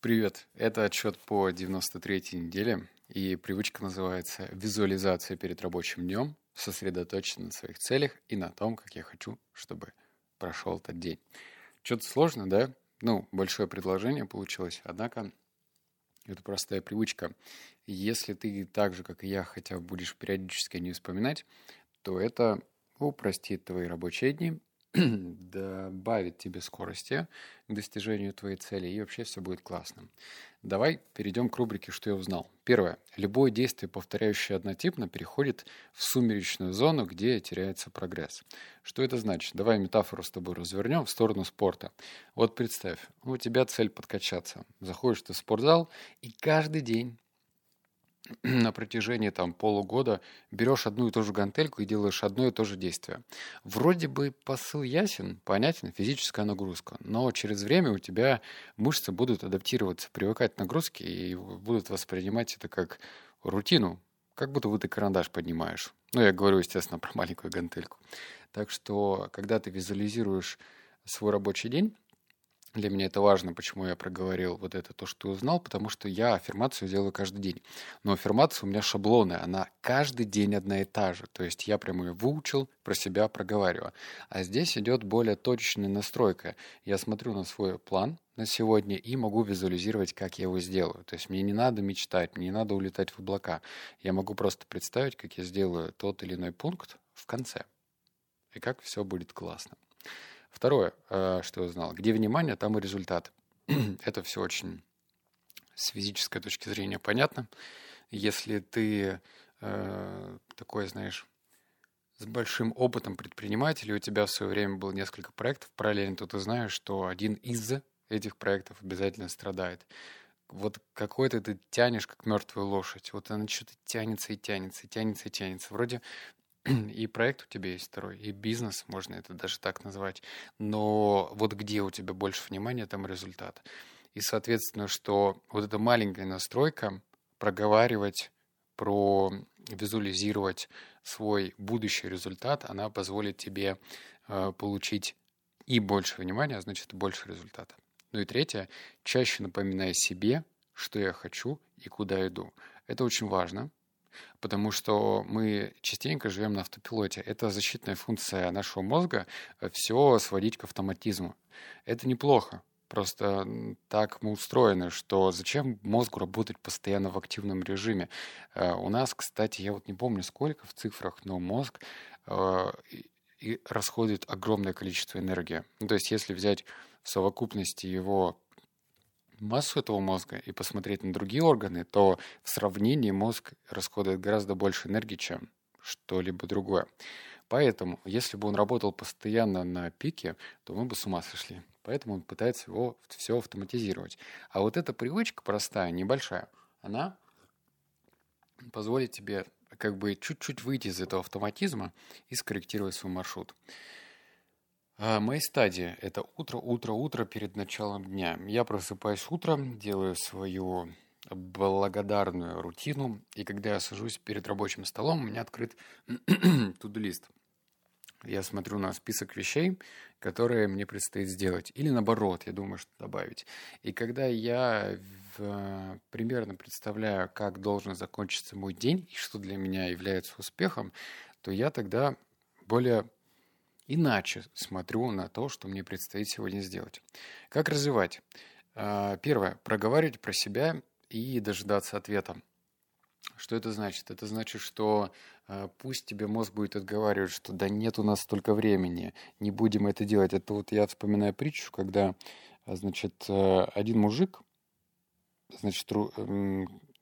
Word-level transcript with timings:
Привет, 0.00 0.46
это 0.54 0.84
отчет 0.84 1.18
по 1.18 1.50
93-й 1.50 2.38
неделе, 2.38 2.86
и 3.08 3.34
привычка 3.34 3.82
называется 3.82 4.48
«Визуализация 4.52 5.36
перед 5.36 5.60
рабочим 5.60 6.04
днем», 6.04 6.36
сосредоточена 6.54 7.46
на 7.46 7.50
своих 7.50 7.80
целях 7.80 8.12
и 8.28 8.36
на 8.36 8.50
том, 8.50 8.76
как 8.76 8.94
я 8.94 9.02
хочу, 9.02 9.40
чтобы 9.52 9.92
прошел 10.38 10.78
этот 10.78 11.00
день. 11.00 11.18
Что-то 11.82 12.04
сложно, 12.04 12.48
да? 12.48 12.72
Ну, 13.00 13.26
большое 13.32 13.68
предложение 13.68 14.24
получилось, 14.24 14.82
однако 14.84 15.32
это 16.26 16.44
простая 16.44 16.80
привычка. 16.80 17.34
Если 17.88 18.34
ты 18.34 18.66
так 18.66 18.94
же, 18.94 19.02
как 19.02 19.24
и 19.24 19.26
я, 19.26 19.42
хотя 19.42 19.78
бы 19.78 19.80
будешь 19.80 20.14
периодически 20.14 20.76
не 20.76 20.92
вспоминать, 20.92 21.44
то 22.02 22.20
это 22.20 22.62
упростит 23.00 23.64
твои 23.64 23.88
рабочие 23.88 24.32
дни 24.32 24.60
добавит 24.94 26.38
тебе 26.38 26.60
скорости 26.60 27.26
к 27.68 27.74
достижению 27.74 28.32
твоей 28.32 28.56
цели, 28.56 28.86
и 28.88 29.00
вообще 29.00 29.24
все 29.24 29.40
будет 29.40 29.60
классно. 29.60 30.08
Давай 30.62 31.00
перейдем 31.14 31.48
к 31.48 31.56
рубрике 31.56 31.92
«Что 31.92 32.10
я 32.10 32.16
узнал». 32.16 32.50
Первое. 32.64 32.98
Любое 33.16 33.50
действие, 33.50 33.88
повторяющее 33.88 34.56
однотипно, 34.56 35.08
переходит 35.08 35.66
в 35.92 36.02
сумеречную 36.02 36.72
зону, 36.72 37.06
где 37.06 37.38
теряется 37.38 37.90
прогресс. 37.90 38.42
Что 38.82 39.02
это 39.02 39.18
значит? 39.18 39.54
Давай 39.54 39.78
метафору 39.78 40.22
с 40.22 40.30
тобой 40.30 40.54
развернем 40.54 41.04
в 41.04 41.10
сторону 41.10 41.44
спорта. 41.44 41.92
Вот 42.34 42.54
представь, 42.54 42.98
у 43.22 43.36
тебя 43.36 43.64
цель 43.66 43.90
подкачаться. 43.90 44.64
Заходишь 44.80 45.22
ты 45.22 45.32
в 45.32 45.36
спортзал, 45.36 45.90
и 46.22 46.32
каждый 46.32 46.80
день 46.80 47.18
на 48.42 48.72
протяжении 48.72 49.30
там 49.30 49.52
полугода 49.52 50.20
берешь 50.50 50.86
одну 50.86 51.08
и 51.08 51.10
ту 51.10 51.22
же 51.22 51.32
гантельку 51.32 51.82
и 51.82 51.86
делаешь 51.86 52.24
одно 52.24 52.46
и 52.46 52.50
то 52.50 52.64
же 52.64 52.76
действие. 52.76 53.22
Вроде 53.64 54.08
бы 54.08 54.34
посыл 54.44 54.82
ясен, 54.82 55.40
понятен, 55.44 55.92
физическая 55.92 56.44
нагрузка, 56.44 56.96
но 57.00 57.30
через 57.32 57.62
время 57.62 57.92
у 57.92 57.98
тебя 57.98 58.40
мышцы 58.76 59.12
будут 59.12 59.44
адаптироваться, 59.44 60.08
привыкать 60.12 60.54
к 60.54 60.58
нагрузке 60.58 61.04
и 61.04 61.34
будут 61.34 61.90
воспринимать 61.90 62.54
это 62.56 62.68
как 62.68 62.98
рутину, 63.42 64.00
как 64.34 64.52
будто 64.52 64.68
вот 64.68 64.82
ты 64.82 64.88
карандаш 64.88 65.30
поднимаешь. 65.30 65.92
Ну, 66.12 66.22
я 66.22 66.32
говорю, 66.32 66.58
естественно, 66.58 66.98
про 67.00 67.10
маленькую 67.14 67.50
гантельку. 67.50 67.98
Так 68.52 68.70
что, 68.70 69.28
когда 69.32 69.58
ты 69.58 69.70
визуализируешь 69.70 70.58
свой 71.04 71.32
рабочий 71.32 71.68
день, 71.68 71.96
для 72.78 72.90
меня 72.90 73.06
это 73.06 73.20
важно, 73.20 73.52
почему 73.52 73.86
я 73.86 73.96
проговорил 73.96 74.56
вот 74.56 74.74
это, 74.74 74.92
то, 74.92 75.06
что 75.06 75.18
ты 75.18 75.28
узнал, 75.28 75.60
потому 75.60 75.88
что 75.88 76.08
я 76.08 76.34
аффирмацию 76.34 76.88
делаю 76.88 77.12
каждый 77.12 77.40
день. 77.40 77.62
Но 78.04 78.12
аффирмация 78.12 78.66
у 78.66 78.70
меня 78.70 78.82
шаблонная, 78.82 79.42
она 79.42 79.68
каждый 79.80 80.26
день 80.26 80.54
одна 80.54 80.82
и 80.82 80.84
та 80.84 81.12
же. 81.12 81.24
То 81.32 81.44
есть 81.44 81.68
я 81.68 81.78
прямо 81.78 82.06
ее 82.06 82.12
выучил, 82.12 82.68
про 82.82 82.94
себя 82.94 83.28
проговариваю. 83.28 83.92
А 84.28 84.42
здесь 84.42 84.78
идет 84.78 85.04
более 85.04 85.36
точечная 85.36 85.88
настройка. 85.88 86.56
Я 86.84 86.98
смотрю 86.98 87.34
на 87.34 87.44
свой 87.44 87.78
план 87.78 88.18
на 88.36 88.46
сегодня 88.46 88.96
и 88.96 89.16
могу 89.16 89.42
визуализировать, 89.42 90.12
как 90.12 90.38
я 90.38 90.44
его 90.44 90.58
сделаю. 90.60 91.04
То 91.04 91.14
есть 91.14 91.28
мне 91.28 91.42
не 91.42 91.52
надо 91.52 91.82
мечтать, 91.82 92.36
мне 92.36 92.46
не 92.46 92.52
надо 92.52 92.74
улетать 92.74 93.10
в 93.10 93.18
облака. 93.18 93.60
Я 94.00 94.12
могу 94.12 94.34
просто 94.34 94.64
представить, 94.66 95.16
как 95.16 95.36
я 95.36 95.44
сделаю 95.44 95.92
тот 95.92 96.22
или 96.22 96.34
иной 96.34 96.52
пункт 96.52 96.96
в 97.14 97.26
конце. 97.26 97.64
И 98.54 98.60
как 98.60 98.80
все 98.80 99.04
будет 99.04 99.32
классно. 99.32 99.76
Второе, 100.50 100.92
э, 101.10 101.40
что 101.42 101.62
я 101.62 101.68
узнал, 101.68 101.92
где 101.92 102.12
внимание, 102.12 102.56
там 102.56 102.78
и 102.78 102.80
результат. 102.80 103.32
Это 104.04 104.22
все 104.22 104.40
очень 104.40 104.82
с 105.74 105.88
физической 105.88 106.40
точки 106.40 106.68
зрения 106.68 106.98
понятно. 106.98 107.48
Если 108.10 108.58
ты 108.58 109.20
э, 109.60 110.38
такой, 110.56 110.88
знаешь, 110.88 111.26
с 112.18 112.26
большим 112.26 112.72
опытом 112.74 113.16
предпринимателя, 113.16 113.94
у 113.94 113.98
тебя 113.98 114.26
в 114.26 114.30
свое 114.30 114.50
время 114.50 114.76
было 114.76 114.90
несколько 114.90 115.30
проектов 115.32 115.70
параллельно, 115.76 116.16
то 116.16 116.26
ты 116.26 116.38
знаешь, 116.38 116.72
что 116.72 117.06
один 117.06 117.34
из 117.34 117.74
этих 118.08 118.36
проектов 118.36 118.78
обязательно 118.82 119.28
страдает. 119.28 119.86
Вот 120.48 120.78
какой-то 120.94 121.40
ты 121.40 121.58
тянешь, 121.70 122.06
как 122.06 122.24
мертвую 122.24 122.66
лошадь. 122.66 123.12
Вот 123.12 123.30
она 123.30 123.46
что-то 123.46 123.74
тянется 123.84 124.32
и 124.32 124.36
тянется, 124.36 124.86
и 124.86 124.88
тянется 124.88 125.28
и 125.28 125.30
тянется. 125.30 125.72
Вроде 125.72 126.00
и 126.94 127.06
проект 127.06 127.42
у 127.42 127.46
тебя 127.46 127.70
есть 127.72 127.86
второй, 127.86 128.18
и 128.18 128.32
бизнес, 128.32 128.84
можно 128.88 129.14
это 129.14 129.34
даже 129.34 129.58
так 129.58 129.84
назвать. 129.84 130.22
Но 130.58 131.30
вот 131.34 131.54
где 131.54 131.82
у 131.82 131.90
тебя 131.90 132.14
больше 132.14 132.42
внимания, 132.48 132.86
там 132.86 133.06
результат. 133.06 133.62
И, 134.14 134.20
соответственно, 134.20 134.88
что 134.88 135.42
вот 135.50 135.64
эта 135.64 135.78
маленькая 135.78 136.26
настройка, 136.26 137.00
проговаривать, 137.38 138.30
про 138.76 139.32
визуализировать 139.68 140.68
свой 141.02 141.54
будущий 141.58 142.08
результат, 142.08 142.64
она 142.68 142.88
позволит 142.90 143.36
тебе 143.36 143.76
э, 144.28 144.52
получить 144.56 145.16
и 145.66 145.80
больше 145.80 146.20
внимания, 146.20 146.56
а 146.56 146.60
значит, 146.60 146.94
больше 146.94 147.28
результата. 147.28 147.74
Ну 148.12 148.20
и 148.20 148.24
третье, 148.24 148.68
чаще 149.02 149.42
напоминай 149.42 149.92
себе, 149.94 150.44
что 150.72 150.98
я 150.98 151.12
хочу 151.12 151.60
и 151.76 151.88
куда 151.88 152.26
иду. 152.26 152.52
Это 152.86 153.04
очень 153.04 153.26
важно, 153.26 153.70
потому 154.40 154.70
что 154.70 155.24
мы 155.28 155.74
частенько 155.80 156.28
живем 156.28 156.54
на 156.54 156.62
автопилоте. 156.62 157.20
Это 157.20 157.50
защитная 157.50 157.94
функция 157.94 158.50
нашего 158.50 158.82
мозга 158.82 159.26
э, 159.60 159.68
все 159.70 160.18
сводить 160.18 160.56
к 160.56 160.64
автоматизму. 160.64 161.34
Это 161.84 162.08
неплохо. 162.08 162.62
Просто 162.88 163.46
так 163.88 164.22
мы 164.22 164.32
устроены, 164.32 164.90
что 164.90 165.30
зачем 165.30 165.78
мозгу 165.82 166.20
работать 166.20 166.58
постоянно 166.58 167.10
в 167.10 167.18
активном 167.18 167.62
режиме? 167.62 168.08
Э, 168.54 168.72
у 168.72 168.88
нас, 168.88 169.14
кстати, 169.14 169.62
я 169.62 169.72
вот 169.72 169.88
не 169.88 169.94
помню 169.94 170.22
сколько 170.22 170.66
в 170.66 170.72
цифрах, 170.72 171.24
но 171.24 171.38
мозг 171.38 171.80
э, 172.26 172.72
расходует 173.68 174.24
огромное 174.28 174.72
количество 174.72 175.18
энергии. 175.18 175.64
Ну, 175.80 175.86
то 175.86 175.94
есть, 175.94 176.10
если 176.10 176.32
взять 176.32 176.64
в 177.02 177.08
совокупности 177.08 177.86
его 177.86 178.40
массу 179.40 179.80
этого 179.80 180.00
мозга 180.00 180.36
и 180.36 180.52
посмотреть 180.52 181.02
на 181.02 181.12
другие 181.12 181.42
органы, 181.42 181.84
то 181.84 182.18
в 182.42 182.48
сравнении 182.48 183.10
мозг 183.10 183.52
расходует 183.68 184.20
гораздо 184.20 184.54
больше 184.54 184.88
энергии, 184.88 185.16
чем 185.16 185.50
что-либо 185.80 186.46
другое. 186.46 186.86
Поэтому, 187.48 187.98
если 188.04 188.36
бы 188.36 188.48
он 188.48 188.54
работал 188.54 188.92
постоянно 188.92 189.64
на 189.64 189.90
пике, 189.90 190.36
то 190.64 190.74
мы 190.74 190.84
бы 190.84 190.94
с 190.94 191.06
ума 191.06 191.22
сошли. 191.22 191.62
Поэтому 191.82 192.16
он 192.16 192.22
пытается 192.22 192.70
его 192.70 192.98
все 193.08 193.38
автоматизировать. 193.38 194.18
А 194.50 194.60
вот 194.60 194.76
эта 194.76 194.92
привычка 194.92 195.42
простая, 195.42 195.90
небольшая, 195.90 196.48
она 196.82 197.16
позволит 198.72 199.12
тебе 199.12 199.46
как 199.78 199.96
бы 199.96 200.14
чуть-чуть 200.14 200.62
выйти 200.62 200.88
из 200.88 201.00
этого 201.00 201.20
автоматизма 201.20 201.92
и 202.28 202.34
скорректировать 202.34 202.94
свой 202.94 203.12
маршрут. 203.12 203.54
А, 205.00 205.20
мои 205.20 205.38
стадии– 205.38 205.96
это 206.00 206.24
утро, 206.36 206.56
утро, 206.56 206.92
утро 206.92 207.24
перед 207.24 207.54
началом 207.54 208.04
дня. 208.04 208.36
Я 208.48 208.64
просыпаюсь 208.64 209.24
утром, 209.30 209.78
делаю 209.78 210.16
свою 210.16 210.92
благодарную 211.30 212.60
рутину, 212.60 213.22
и 213.36 213.44
когда 213.44 213.74
я 213.74 213.80
сажусь 213.80 214.18
перед 214.18 214.48
рабочим 214.48 214.84
столом, 214.84 215.20
у 215.20 215.26
меня 215.26 215.42
открыт 215.42 215.76
туду-лист. 216.80 217.28
Я 218.24 218.42
смотрю 218.42 218.80
на 218.80 218.92
список 218.92 219.36
вещей, 219.36 219.78
которые 220.18 220.66
мне 220.66 220.84
предстоит 220.84 221.28
сделать. 221.28 221.70
Или 221.76 221.90
наоборот, 221.90 222.42
я 222.46 222.52
думаю, 222.52 222.78
что 222.78 222.90
добавить. 222.98 223.46
И 223.84 223.92
когда 223.92 224.26
я 224.26 224.98
в, 225.36 226.00
примерно 226.10 226.56
представляю, 226.56 227.30
как 227.32 227.60
должен 227.60 227.94
закончиться 227.94 228.56
мой 228.56 228.74
день 228.74 229.08
и 229.12 229.14
что 229.14 229.38
для 229.38 229.56
меня 229.56 229.86
является 229.86 230.34
успехом, 230.38 230.92
то 231.42 231.52
я 231.52 231.70
тогда 231.70 232.16
более 232.66 233.08
иначе 233.88 234.44
смотрю 234.54 235.10
на 235.10 235.28
то, 235.28 235.48
что 235.48 235.66
мне 235.66 235.82
предстоит 235.82 236.28
сегодня 236.28 236.60
сделать. 236.60 237.02
Как 237.48 237.68
развивать? 237.68 238.22
А, 238.74 239.16
первое. 239.16 239.58
Проговаривать 239.64 240.20
про 240.20 240.32
себя 240.32 240.80
и 241.08 241.40
дожидаться 241.40 241.96
ответа. 241.96 242.36
Что 243.36 243.56
это 243.56 243.72
значит? 243.72 244.10
Это 244.10 244.26
значит, 244.26 244.60
что 244.60 245.10
э, 245.48 245.68
пусть 245.78 246.06
тебе 246.06 246.26
мозг 246.26 246.52
будет 246.52 246.76
отговаривать, 246.76 247.30
что 247.30 247.52
да 247.52 247.68
нет 247.68 247.98
у 247.98 248.02
нас 248.02 248.20
столько 248.20 248.54
времени, 248.54 249.14
не 249.38 249.50
будем 249.50 249.86
это 249.86 250.04
делать. 250.04 250.32
Это 250.32 250.54
вот 250.54 250.72
я 250.72 250.86
вспоминаю 250.86 251.34
притчу, 251.34 251.70
когда, 251.70 252.14
значит, 252.66 253.24
э, 253.28 253.60
один 253.74 254.00
мужик, 254.00 254.40
значит, 255.60 255.88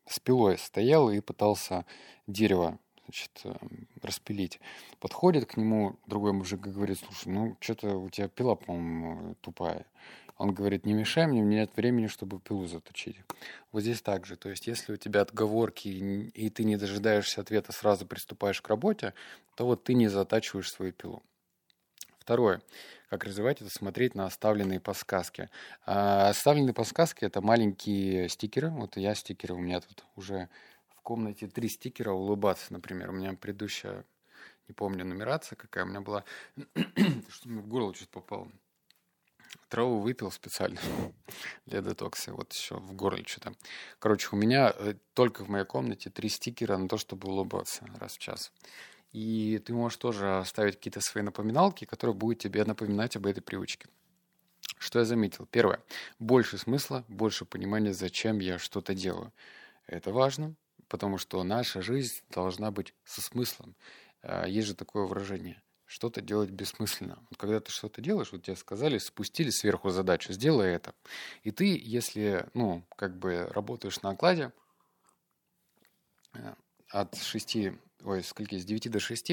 с 0.08 0.20
пилой 0.20 0.58
стоял 0.58 1.10
и 1.10 1.20
пытался 1.20 1.84
дерево 2.26 2.78
значит, 3.06 3.30
эм, 3.44 3.88
распилить. 4.02 4.60
Подходит 5.00 5.46
к 5.46 5.56
нему 5.56 5.96
другой 6.06 6.32
мужик 6.32 6.66
и 6.66 6.70
говорит, 6.70 6.98
слушай, 6.98 7.28
ну, 7.28 7.56
что-то 7.60 7.96
у 7.96 8.10
тебя 8.10 8.28
пила, 8.28 8.54
по-моему, 8.54 9.34
тупая. 9.40 9.86
Он 10.38 10.52
говорит, 10.52 10.84
не 10.84 10.92
мешай 10.92 11.26
мне, 11.26 11.42
мне 11.42 11.60
нет 11.60 11.70
времени, 11.76 12.08
чтобы 12.08 12.38
пилу 12.38 12.66
заточить. 12.66 13.16
Вот 13.72 13.80
здесь 13.80 14.02
так 14.02 14.26
же. 14.26 14.36
То 14.36 14.50
есть, 14.50 14.66
если 14.66 14.92
у 14.92 14.96
тебя 14.96 15.22
отговорки, 15.22 15.88
и 15.88 16.50
ты 16.50 16.64
не 16.64 16.76
дожидаешься 16.76 17.40
ответа, 17.40 17.72
сразу 17.72 18.06
приступаешь 18.06 18.60
к 18.60 18.68
работе, 18.68 19.14
то 19.54 19.64
вот 19.64 19.84
ты 19.84 19.94
не 19.94 20.08
затачиваешь 20.08 20.70
свою 20.70 20.92
пилу. 20.92 21.22
Второе. 22.18 22.60
Как 23.08 23.24
развивать 23.24 23.62
это? 23.62 23.70
Смотреть 23.70 24.14
на 24.14 24.26
оставленные 24.26 24.80
подсказки. 24.80 25.48
А 25.86 26.28
оставленные 26.28 26.74
подсказки– 26.74 27.20
это 27.24 27.40
маленькие 27.40 28.28
стикеры. 28.28 28.70
Вот 28.70 28.96
я 28.96 29.14
стикеры 29.14 29.54
у 29.54 29.58
меня 29.58 29.80
тут 29.80 30.04
уже 30.16 30.48
комнате 31.06 31.46
три 31.46 31.68
стикера 31.68 32.10
улыбаться, 32.10 32.72
например. 32.72 33.10
У 33.10 33.12
меня 33.12 33.32
предыдущая, 33.34 34.04
не 34.66 34.74
помню, 34.74 35.04
нумерация 35.04 35.54
какая 35.54 35.84
у 35.84 35.88
меня 35.88 36.00
была. 36.00 36.24
Что 37.28 37.48
мне 37.48 37.60
в 37.60 37.68
горло 37.68 37.94
чуть 37.94 38.08
попало. 38.08 38.50
траву 39.68 40.00
выпил 40.00 40.32
специально 40.32 40.80
для 41.66 41.80
детокса. 41.80 42.32
Вот 42.32 42.52
еще 42.52 42.74
в 42.74 42.92
горле 42.94 43.22
что-то. 43.24 43.54
Короче, 44.00 44.30
у 44.32 44.36
меня 44.36 44.74
э, 44.76 44.94
только 45.14 45.44
в 45.44 45.48
моей 45.48 45.64
комнате 45.64 46.10
три 46.10 46.28
стикера 46.28 46.76
на 46.76 46.88
то, 46.88 46.98
чтобы 46.98 47.28
улыбаться 47.28 47.86
раз 48.00 48.16
в 48.16 48.18
час. 48.18 48.52
И 49.12 49.62
ты 49.64 49.74
можешь 49.74 49.98
тоже 49.98 50.38
оставить 50.38 50.74
какие-то 50.74 51.00
свои 51.00 51.22
напоминалки, 51.22 51.84
которые 51.84 52.16
будут 52.16 52.40
тебе 52.40 52.64
напоминать 52.64 53.14
об 53.14 53.26
этой 53.26 53.42
привычке. 53.42 53.86
Что 54.78 54.98
я 54.98 55.04
заметил? 55.04 55.46
Первое. 55.46 55.78
Больше 56.18 56.58
смысла, 56.58 57.04
больше 57.06 57.44
понимания, 57.44 57.94
зачем 57.94 58.40
я 58.40 58.58
что-то 58.58 58.92
делаю. 58.92 59.32
Это 59.86 60.10
важно, 60.10 60.56
потому 60.88 61.18
что 61.18 61.42
наша 61.42 61.82
жизнь 61.82 62.22
должна 62.30 62.70
быть 62.70 62.94
со 63.04 63.20
смыслом. 63.20 63.76
А, 64.22 64.46
есть 64.46 64.68
же 64.68 64.74
такое 64.74 65.04
выражение 65.04 65.62
что-то 65.86 66.20
делать 66.20 66.50
бессмысленно. 66.50 67.18
Вот 67.30 67.38
когда 67.38 67.60
ты 67.60 67.70
что-то 67.70 68.02
делаешь, 68.02 68.32
вот 68.32 68.42
тебе 68.42 68.56
сказали, 68.56 68.98
спустили 68.98 69.50
сверху 69.50 69.90
задачу, 69.90 70.32
сделай 70.32 70.74
это. 70.74 70.94
И 71.44 71.52
ты, 71.52 71.80
если, 71.80 72.48
ну, 72.54 72.84
как 72.96 73.16
бы 73.16 73.46
работаешь 73.50 74.02
на 74.02 74.10
окладе 74.10 74.52
э, 76.34 76.54
от 76.88 77.16
6, 77.16 77.56
ой, 78.02 78.22
скольки, 78.24 78.58
с 78.58 78.64
9 78.64 78.90
до 78.90 78.98
6, 78.98 79.32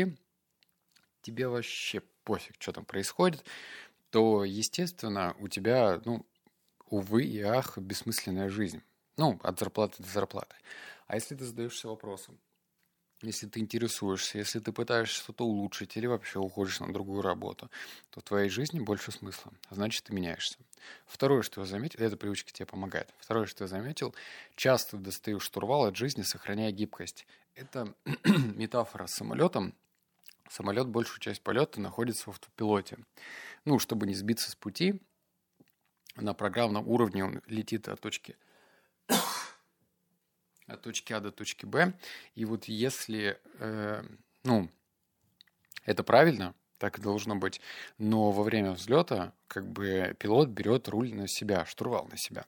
тебе 1.24 1.48
вообще 1.48 2.02
пофиг, 2.24 2.56
что 2.60 2.72
там 2.72 2.86
происходит, 2.86 3.44
то, 4.12 4.44
естественно, 4.44 5.36
у 5.40 5.48
тебя, 5.48 6.00
ну, 6.06 6.24
увы 6.86 7.24
и 7.24 7.42
ах, 7.42 7.80
бессмысленная 7.80 8.50
жизнь. 8.50 8.84
Ну, 9.18 9.40
от 9.44 9.60
зарплаты 9.60 10.04
до 10.04 10.10
зарплаты. 10.10 10.56
А 11.08 11.16
если 11.16 11.36
ты 11.36 11.46
задаешься 11.46 11.88
вопросом, 11.88 12.40
если 13.24 13.48
ты 13.48 13.62
интересуешься, 13.62 14.38
если 14.38 14.60
ты 14.60 14.72
пытаешься 14.72 15.24
что-то 15.24 15.46
улучшить 15.46 15.96
или 15.96 16.08
вообще 16.08 16.40
уходишь 16.40 16.82
на 16.82 16.92
другую 16.92 17.22
работу, 17.22 17.72
то 18.10 18.20
в 18.20 18.24
твоей 18.24 18.50
жизни 18.50 18.80
больше 18.80 19.12
смысла. 19.12 19.54
А 19.70 19.76
значит, 19.76 20.04
ты 20.04 20.14
меняешься. 20.14 20.58
Второе, 21.06 21.42
что 21.42 21.62
я 21.62 21.68
заметил, 21.68 22.04
эта 22.04 22.18
привычка 22.18 22.52
тебе 22.52 22.66
помогает. 22.66 23.14
Второе, 23.20 23.46
что 23.46 23.64
я 23.64 23.68
заметил, 23.70 24.14
часто 24.56 24.98
достаю 24.98 25.40
штурвал 25.40 25.86
от 25.86 25.96
жизни, 25.96 26.24
сохраняя 26.24 26.72
гибкость. 26.72 27.26
Это 27.56 27.94
метафора 28.26 29.08
с 29.08 29.14
самолетом. 29.14 29.74
Самолет 30.50 30.88
большую 30.88 31.20
часть 31.20 31.42
полета 31.42 31.80
находится 31.80 32.26
в 32.26 32.30
автопилоте. 32.30 32.98
Ну, 33.64 33.80
чтобы 33.80 34.06
не 34.06 34.14
сбиться 34.14 34.52
с 34.52 34.56
пути, 34.56 35.00
на 36.16 36.34
программном 36.34 36.88
уровне 36.88 37.24
он 37.24 37.42
летит 37.48 37.88
от 37.88 38.02
точки 38.02 38.36
от 40.68 40.82
точки 40.82 41.14
А 41.14 41.20
до 41.20 41.32
точки 41.32 41.66
Б. 41.66 41.94
И 42.36 42.46
вот 42.46 42.66
если, 42.66 43.40
э, 43.60 44.04
ну, 44.44 44.70
это 45.86 46.04
правильно, 46.04 46.54
так 46.78 47.00
и 47.00 47.02
должно 47.02 47.36
быть, 47.36 47.62
но 47.98 48.32
во 48.32 48.44
время 48.44 48.72
взлета 48.72 49.34
как 49.48 49.66
бы 49.68 50.16
пилот 50.20 50.50
берет 50.50 50.88
руль 50.90 51.14
на 51.14 51.28
себя, 51.28 51.66
штурвал 51.66 52.08
на 52.08 52.18
себя. 52.18 52.46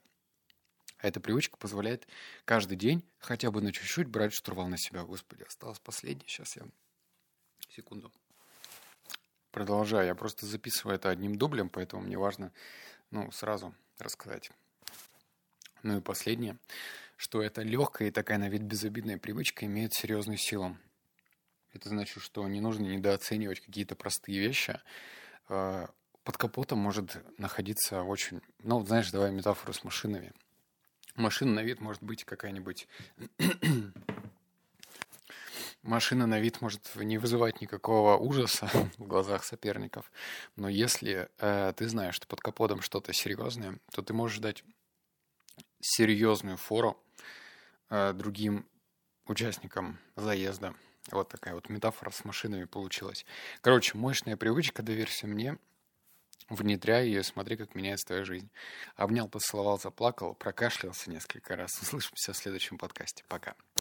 Эта 0.99 1.19
привычка 1.19 1.57
позволяет 1.57 2.07
каждый 2.45 2.77
день 2.77 3.03
хотя 3.19 3.51
бы 3.51 3.61
на 3.61 3.71
чуть-чуть 3.71 4.07
брать 4.07 4.33
штурвал 4.33 4.67
на 4.67 4.77
себя. 4.77 5.03
Господи, 5.03 5.43
осталось 5.43 5.79
последнее. 5.79 6.27
Сейчас 6.27 6.55
я... 6.55 6.63
Секунду. 7.69 8.11
Продолжаю. 9.51 10.07
Я 10.07 10.15
просто 10.15 10.45
записываю 10.45 10.95
это 10.95 11.09
одним 11.09 11.37
дублем, 11.37 11.69
поэтому 11.69 12.01
мне 12.01 12.17
важно 12.17 12.51
ну, 13.11 13.31
сразу 13.31 13.73
рассказать. 13.99 14.49
Ну 15.83 15.97
и 15.97 16.01
последнее 16.01 16.57
что 17.17 17.41
эта 17.41 17.61
легкая 17.61 18.09
и 18.09 18.11
такая 18.11 18.37
на 18.37 18.49
вид 18.49 18.61
безобидная 18.61 19.17
привычка 19.17 19.65
имеет 19.65 19.93
серьезную 19.93 20.37
силу. 20.37 20.77
Это 21.73 21.89
значит, 21.89 22.23
что 22.23 22.47
не 22.47 22.61
нужно 22.61 22.83
недооценивать 22.83 23.59
какие-то 23.59 23.95
простые 23.95 24.39
вещи. 24.39 24.79
А, 25.49 25.89
под 26.23 26.37
капотом 26.37 26.79
может 26.79 27.17
находиться 27.37 28.01
очень... 28.03 28.41
Ну, 28.63 28.83
знаешь, 28.85 29.11
давай 29.11 29.31
метафору 29.31 29.73
с 29.73 29.83
машинами. 29.83 30.33
Машина 31.15 31.53
на 31.53 31.63
вид 31.63 31.81
может 31.81 32.01
быть 32.01 32.23
какая-нибудь... 32.23 32.87
Машина 35.83 36.25
на 36.25 36.39
вид 36.39 36.61
может 36.61 36.95
не 36.95 37.19
вызывать 37.19 37.61
никакого 37.61 38.17
ужаса 38.17 38.67
в 38.97 39.05
глазах 39.05 39.43
соперников, 39.43 40.11
но 40.55 40.67
если 40.67 41.29
э, 41.37 41.73
ты 41.77 41.87
знаешь, 41.87 42.15
что 42.15 42.25
под 42.25 42.41
капотом 42.41 42.81
что-то 42.81 43.13
серьезное, 43.13 43.77
то 43.91 44.01
ты 44.01 44.11
можешь 44.11 44.39
дать 44.39 44.63
серьезную 45.79 46.57
фору 46.57 46.99
другим 47.89 48.67
участникам 49.25 49.99
заезда. 50.15 50.73
Вот 51.11 51.29
такая 51.29 51.53
вот 51.53 51.69
метафора 51.69 52.11
с 52.11 52.25
машинами 52.25 52.65
получилась. 52.65 53.25
Короче, 53.61 53.97
мощная 53.97 54.37
привычка, 54.37 54.81
доверься 54.81 55.27
мне, 55.27 55.57
внедряй 56.49 57.07
ее, 57.07 57.23
смотри, 57.23 57.57
как 57.57 57.75
меняется 57.75 58.07
твоя 58.07 58.25
жизнь. 58.25 58.49
Обнял, 58.95 59.27
поцеловал, 59.27 59.79
заплакал, 59.79 60.33
прокашлялся 60.33 61.09
несколько 61.09 61.55
раз. 61.55 61.79
Услышимся 61.81 62.33
в 62.33 62.37
следующем 62.37 62.77
подкасте. 62.77 63.23
Пока. 63.27 63.55